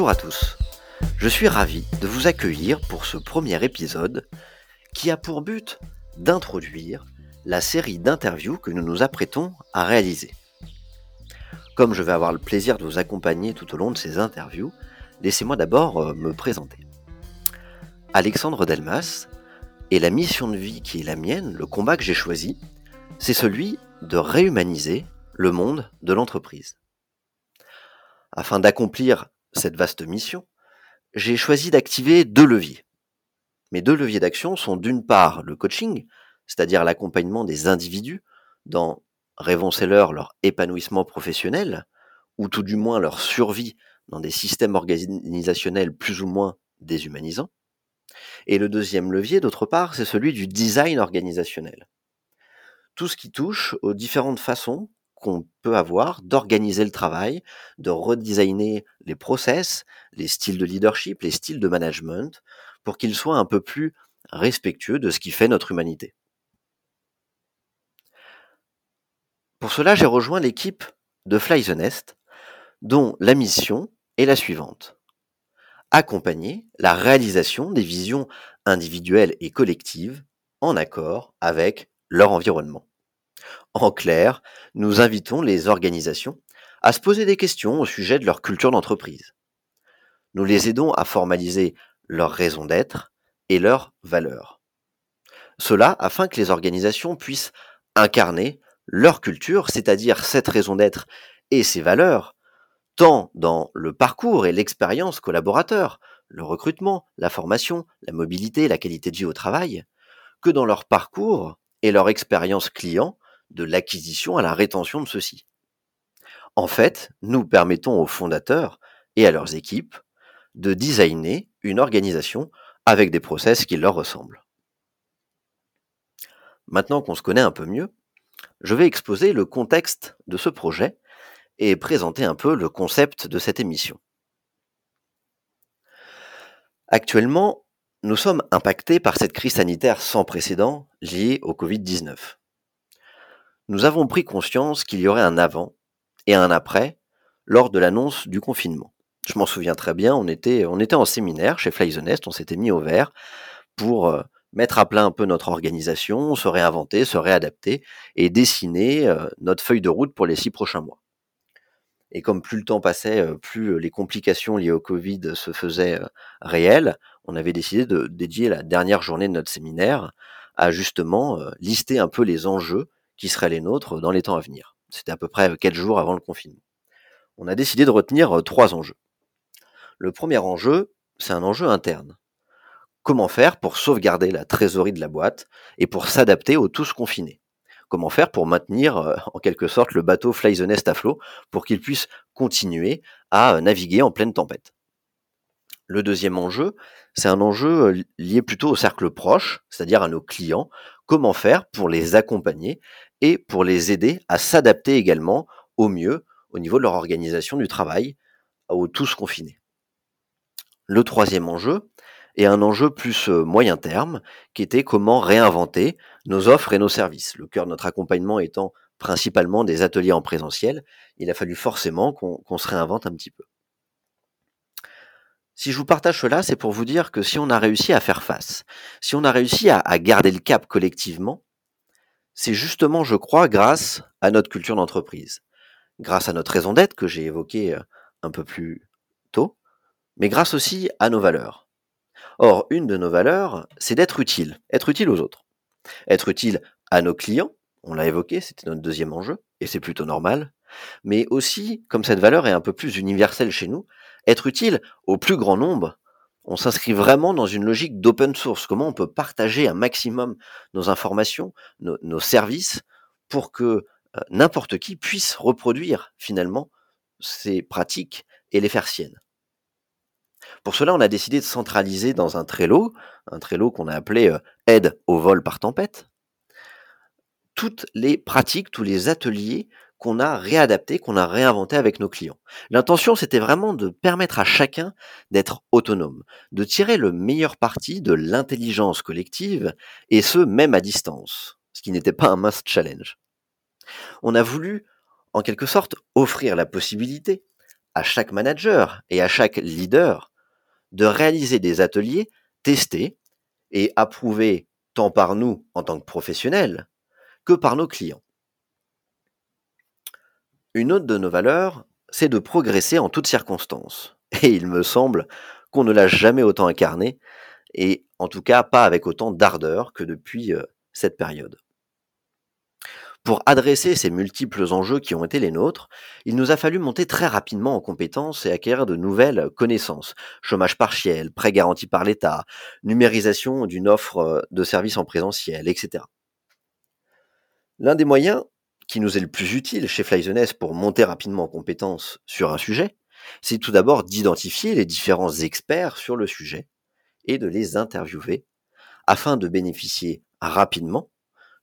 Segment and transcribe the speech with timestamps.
[0.00, 0.56] Bonjour à tous.
[1.18, 4.26] Je suis ravi de vous accueillir pour ce premier épisode
[4.94, 5.78] qui a pour but
[6.16, 7.04] d'introduire
[7.44, 10.32] la série d'interviews que nous nous apprêtons à réaliser.
[11.76, 14.72] Comme je vais avoir le plaisir de vous accompagner tout au long de ces interviews,
[15.20, 16.78] laissez-moi d'abord euh, me présenter.
[18.14, 19.28] Alexandre Delmas,
[19.90, 22.56] et la mission de vie qui est la mienne, le combat que j'ai choisi,
[23.18, 26.78] c'est celui de réhumaniser le monde de l'entreprise.
[28.32, 30.46] Afin d'accomplir cette vaste mission,
[31.14, 32.84] j'ai choisi d'activer deux leviers.
[33.72, 36.06] Mes deux leviers d'action sont d'une part le coaching,
[36.46, 38.22] c'est-à-dire l'accompagnement des individus
[38.66, 39.02] dans,
[39.36, 41.86] rêvons-c'est-leur, leur épanouissement professionnel,
[42.38, 43.76] ou tout du moins leur survie
[44.08, 47.50] dans des systèmes organisationnels plus ou moins déshumanisants.
[48.46, 51.86] Et le deuxième levier, d'autre part, c'est celui du design organisationnel.
[52.96, 57.42] Tout ce qui touche aux différentes façons qu'on peut avoir d'organiser le travail,
[57.78, 62.42] de redesigner les process, les styles de leadership, les styles de management,
[62.82, 63.94] pour qu'ils soient un peu plus
[64.32, 66.14] respectueux de ce qui fait notre humanité.
[69.60, 70.84] Pour cela, j'ai rejoint l'équipe
[71.26, 72.16] de Fly the Nest,
[72.80, 74.96] dont la mission est la suivante.
[75.90, 78.26] Accompagner la réalisation des visions
[78.64, 80.24] individuelles et collectives
[80.62, 82.89] en accord avec leur environnement.
[83.74, 84.42] En clair,
[84.74, 86.38] nous invitons les organisations
[86.82, 89.32] à se poser des questions au sujet de leur culture d'entreprise.
[90.34, 91.74] Nous les aidons à formaliser
[92.08, 93.12] leur raison d'être
[93.48, 94.60] et leurs valeurs.
[95.58, 97.52] Cela afin que les organisations puissent
[97.94, 101.06] incarner leur culture, c'est-à-dire cette raison d'être
[101.50, 102.34] et ses valeurs,
[102.96, 109.10] tant dans le parcours et l'expérience collaborateur, le recrutement, la formation, la mobilité, la qualité
[109.10, 109.84] de vie au travail,
[110.40, 113.18] que dans leur parcours et leur expérience client
[113.50, 115.46] de l'acquisition à la rétention de ceux-ci.
[116.56, 118.80] En fait, nous permettons aux fondateurs
[119.16, 119.96] et à leurs équipes
[120.54, 122.50] de designer une organisation
[122.86, 124.42] avec des process qui leur ressemblent.
[126.66, 127.92] Maintenant qu'on se connaît un peu mieux,
[128.60, 130.98] je vais exposer le contexte de ce projet
[131.58, 134.00] et présenter un peu le concept de cette émission.
[136.88, 137.64] Actuellement,
[138.02, 142.39] nous sommes impactés par cette crise sanitaire sans précédent liée au Covid-19
[143.70, 145.76] nous avons pris conscience qu'il y aurait un avant
[146.26, 146.98] et un après
[147.46, 148.92] lors de l'annonce du confinement.
[149.28, 152.26] Je m'en souviens très bien, on était, on était en séminaire chez Fly the Nest,
[152.26, 153.12] on s'était mis au vert
[153.76, 154.22] pour euh,
[154.52, 157.84] mettre à plat un peu notre organisation, se réinventer, se réadapter
[158.16, 161.00] et dessiner euh, notre feuille de route pour les six prochains mois.
[162.10, 166.00] Et comme plus le temps passait, euh, plus les complications liées au Covid se faisaient
[166.40, 170.10] réelles, on avait décidé de dédier la dernière journée de notre séminaire
[170.56, 172.88] à justement lister un peu les enjeux
[173.20, 174.76] qui seraient les nôtres dans les temps à venir.
[174.88, 176.62] C'était à peu près quatre jours avant le confinement.
[177.36, 178.96] On a décidé de retenir euh, trois enjeux.
[179.98, 182.16] Le premier enjeu, c'est un enjeu interne.
[183.02, 187.40] Comment faire pour sauvegarder la trésorerie de la boîte et pour s'adapter aux tous confinés?
[187.88, 191.18] Comment faire pour maintenir euh, en quelque sorte le bateau Fly the Nest à flot
[191.50, 194.72] pour qu'il puisse continuer à euh, naviguer en pleine tempête?
[195.86, 196.74] Le deuxième enjeu,
[197.14, 200.70] c'est un enjeu lié plutôt au cercle proche, c'est-à-dire à nos clients.
[201.10, 202.80] Comment faire pour les accompagner
[203.20, 207.66] et pour les aider à s'adapter également au mieux au niveau de leur organisation du
[207.66, 208.16] travail,
[208.68, 209.58] aux tous confinés.
[210.86, 211.90] Le troisième enjeu
[212.36, 214.20] est un enjeu plus euh, moyen terme,
[214.54, 217.36] qui était comment réinventer nos offres et nos services.
[217.36, 220.84] Le cœur de notre accompagnement étant principalement des ateliers en présentiel,
[221.16, 223.42] il a fallu forcément qu'on se réinvente un petit peu.
[225.60, 228.00] Si je vous partage cela, c'est pour vous dire que si on a réussi à
[228.00, 228.64] faire face,
[229.02, 231.44] si on a réussi à garder le cap collectivement,
[232.32, 235.40] c'est justement, je crois, grâce à notre culture d'entreprise,
[235.98, 237.80] grâce à notre raison d'être que j'ai évoquée euh,
[238.22, 238.88] un peu plus
[239.32, 239.58] tôt,
[240.16, 241.68] mais grâce aussi à nos valeurs.
[242.38, 245.44] Or, une de nos valeurs, c'est d'être utile, être utile aux autres.
[246.08, 247.52] Être utile à nos clients,
[247.82, 250.54] on l'a évoqué, c'était notre deuxième enjeu, et c'est plutôt normal,
[251.04, 253.86] mais aussi, comme cette valeur est un peu plus universelle chez nous,
[254.26, 255.98] être utile au plus grand nombre
[256.44, 258.66] on s'inscrit vraiment dans une logique d'open source.
[258.66, 260.36] Comment on peut partager un maximum
[260.74, 262.82] nos informations, nos, services,
[263.28, 266.70] pour que euh, n'importe qui puisse reproduire finalement
[267.20, 269.20] ces pratiques et les faire siennes.
[270.64, 272.94] Pour cela, on a décidé de centraliser dans un Trello,
[273.30, 276.08] un Trello qu'on a appelé euh, aide au vol par tempête,
[277.54, 279.68] toutes les pratiques, tous les ateliers
[280.00, 282.38] qu'on a réadapté, qu'on a réinventé avec nos clients.
[282.70, 284.94] L'intention, c'était vraiment de permettre à chacun
[285.30, 289.74] d'être autonome, de tirer le meilleur parti de l'intelligence collective,
[290.08, 293.18] et ce, même à distance, ce qui n'était pas un must challenge.
[294.22, 294.86] On a voulu,
[295.34, 297.44] en quelque sorte, offrir la possibilité
[297.94, 300.32] à chaque manager et à chaque leader
[300.92, 302.30] de réaliser des ateliers
[302.62, 303.18] testés
[303.70, 306.88] et approuvés tant par nous en tant que professionnels
[307.44, 308.22] que par nos clients.
[310.74, 314.16] Une autre de nos valeurs, c'est de progresser en toutes circonstances.
[314.42, 315.26] Et il me semble
[315.70, 317.18] qu'on ne l'a jamais autant incarné,
[317.74, 320.62] et en tout cas pas avec autant d'ardeur que depuis euh,
[320.92, 321.56] cette période.
[323.22, 325.88] Pour adresser ces multiples enjeux qui ont été les nôtres,
[326.24, 330.14] il nous a fallu monter très rapidement en compétences et acquérir de nouvelles connaissances.
[330.40, 332.44] Chômage partiel, prêt garanti par l'État,
[332.82, 336.04] numérisation d'une offre euh, de services en présentiel, etc.
[337.78, 338.44] L'un des moyens
[338.90, 342.58] qui nous est le plus utile chez Flyzoness pour monter rapidement en compétences sur un
[342.58, 342.96] sujet,
[343.40, 346.66] c'est tout d'abord d'identifier les différents experts sur le sujet
[347.24, 348.44] et de les interviewer
[349.06, 351.08] afin de bénéficier rapidement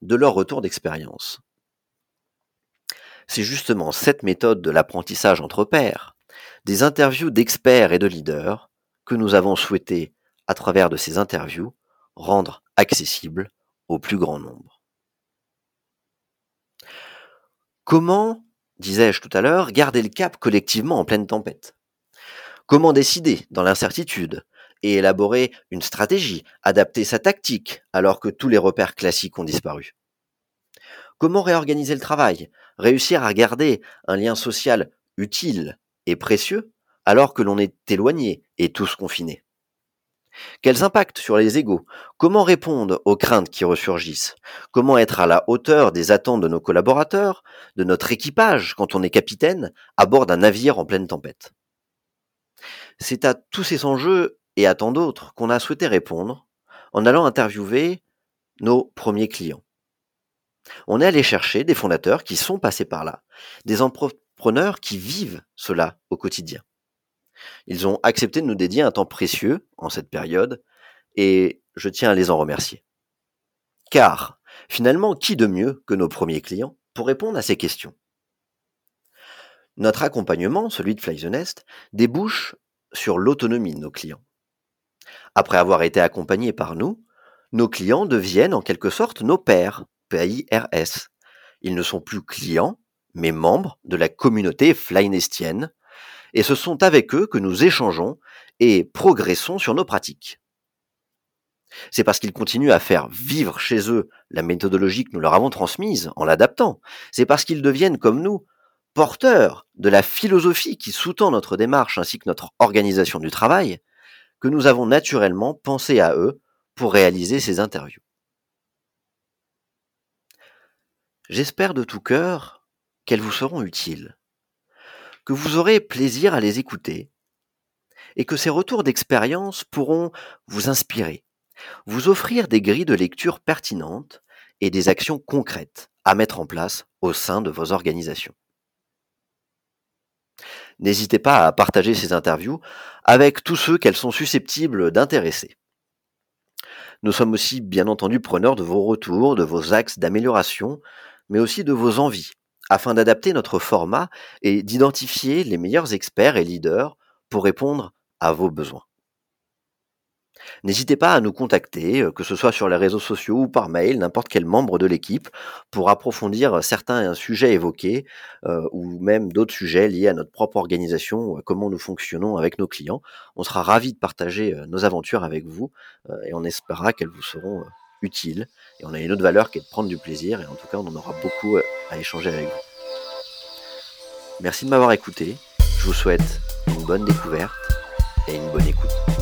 [0.01, 1.41] de leur retour d'expérience.
[3.27, 6.15] C'est justement cette méthode de l'apprentissage entre pairs,
[6.63, 8.69] des interviews d'experts et de leaders,
[9.03, 10.13] que nous avons souhaité,
[10.47, 11.75] à travers de ces interviews,
[12.15, 13.49] rendre accessible
[13.89, 14.76] au plus grand nombre.
[17.87, 18.43] Comment,
[18.79, 21.73] disais-je tout à l'heure, garder le cap collectivement en pleine tempête?
[22.65, 24.43] Comment décider dans l'incertitude
[24.83, 29.95] et élaborer une stratégie, adapter sa tactique alors que tous les repères classiques ont disparu?
[31.17, 36.73] Comment réorganiser le travail Réussir à garder un lien social utile et précieux
[37.05, 39.45] alors que l'on est éloigné et tous confinés?
[40.61, 41.85] Quels impacts sur les égaux?
[42.17, 44.35] Comment répondre aux craintes qui ressurgissent?
[44.71, 47.43] Comment être à la hauteur des attentes de nos collaborateurs,
[47.75, 51.53] de notre équipage quand on est capitaine à bord d'un navire en pleine tempête?
[52.99, 56.47] C'est à tous ces enjeux et à tant d'autres qu'on a souhaité répondre
[56.93, 58.03] en allant interviewer
[58.61, 59.63] nos premiers clients.
[60.87, 63.23] On est allé chercher des fondateurs qui sont passés par là,
[63.65, 66.61] des entrepreneurs qui vivent cela au quotidien.
[67.67, 70.63] Ils ont accepté de nous dédier un temps précieux en cette période
[71.15, 72.83] et je tiens à les en remercier.
[73.91, 74.39] Car,
[74.69, 77.93] finalement, qui de mieux que nos premiers clients pour répondre à ces questions?
[79.77, 82.55] Notre accompagnement, celui de Fly the débouche
[82.93, 84.23] sur l'autonomie de nos clients.
[85.35, 87.03] Après avoir été accompagnés par nous,
[87.51, 91.09] nos clients deviennent en quelque sorte nos pères, PIRS.
[91.61, 92.79] Ils ne sont plus clients,
[93.13, 95.71] mais membres de la communauté flynestienne,
[96.37, 98.19] et ce sont avec eux que nous échangeons
[98.59, 100.39] et progressons sur nos pratiques.
[101.89, 105.49] C'est parce qu'ils continuent à faire vivre chez eux la méthodologie que nous leur avons
[105.49, 106.79] transmise en l'adaptant.
[107.11, 108.45] C'est parce qu'ils deviennent comme nous
[108.93, 113.79] porteurs de la philosophie qui sous-tend notre démarche ainsi que notre organisation du travail
[114.39, 116.39] que nous avons naturellement pensé à eux
[116.75, 118.03] pour réaliser ces interviews.
[121.29, 122.63] J'espère de tout cœur
[123.05, 124.15] qu'elles vous seront utiles,
[125.27, 127.11] que vous aurez plaisir à les écouter,
[128.15, 130.13] et que ces retours d'expérience pourront
[130.47, 131.25] vous inspirer,
[131.85, 134.23] vous offrir des grilles de lecture pertinentes
[134.61, 138.33] et des actions concrètes à mettre en place au sein de vos organisations.
[140.79, 142.61] N'hésitez pas à partager ces interviews
[143.03, 145.57] avec tous ceux qu'elles sont susceptibles d'intéresser.
[147.03, 150.79] Nous sommes aussi bien entendu preneurs de vos retours, de vos axes d'amélioration,
[151.27, 152.31] mais aussi de vos envies,
[152.69, 154.09] afin d'adapter notre format
[154.41, 156.97] et d'identifier les meilleurs experts et leaders
[157.29, 158.83] pour répondre à vos besoins.
[160.63, 163.69] N'hésitez pas à nous contacter, euh, que ce soit sur les réseaux sociaux ou par
[163.69, 165.29] mail, n'importe quel membre de l'équipe,
[165.71, 168.05] pour approfondir certains sujets évoqués
[168.45, 172.67] euh, ou même d'autres sujets liés à notre propre organisation, comment nous fonctionnons avec nos
[172.67, 173.01] clients.
[173.35, 175.71] On sera ravis de partager euh, nos aventures avec vous
[176.25, 177.63] et on espérera qu'elles vous seront
[178.01, 178.47] utile.
[178.79, 180.41] Et on a une autre valeur qui est de prendre du plaisir.
[180.41, 182.61] Et en tout cas, on en aura beaucoup euh, à échanger avec vous.
[184.41, 185.35] Merci de m'avoir écouté.
[185.79, 187.53] Je vous souhaite une bonne découverte
[188.27, 189.16] et une bonne écoute.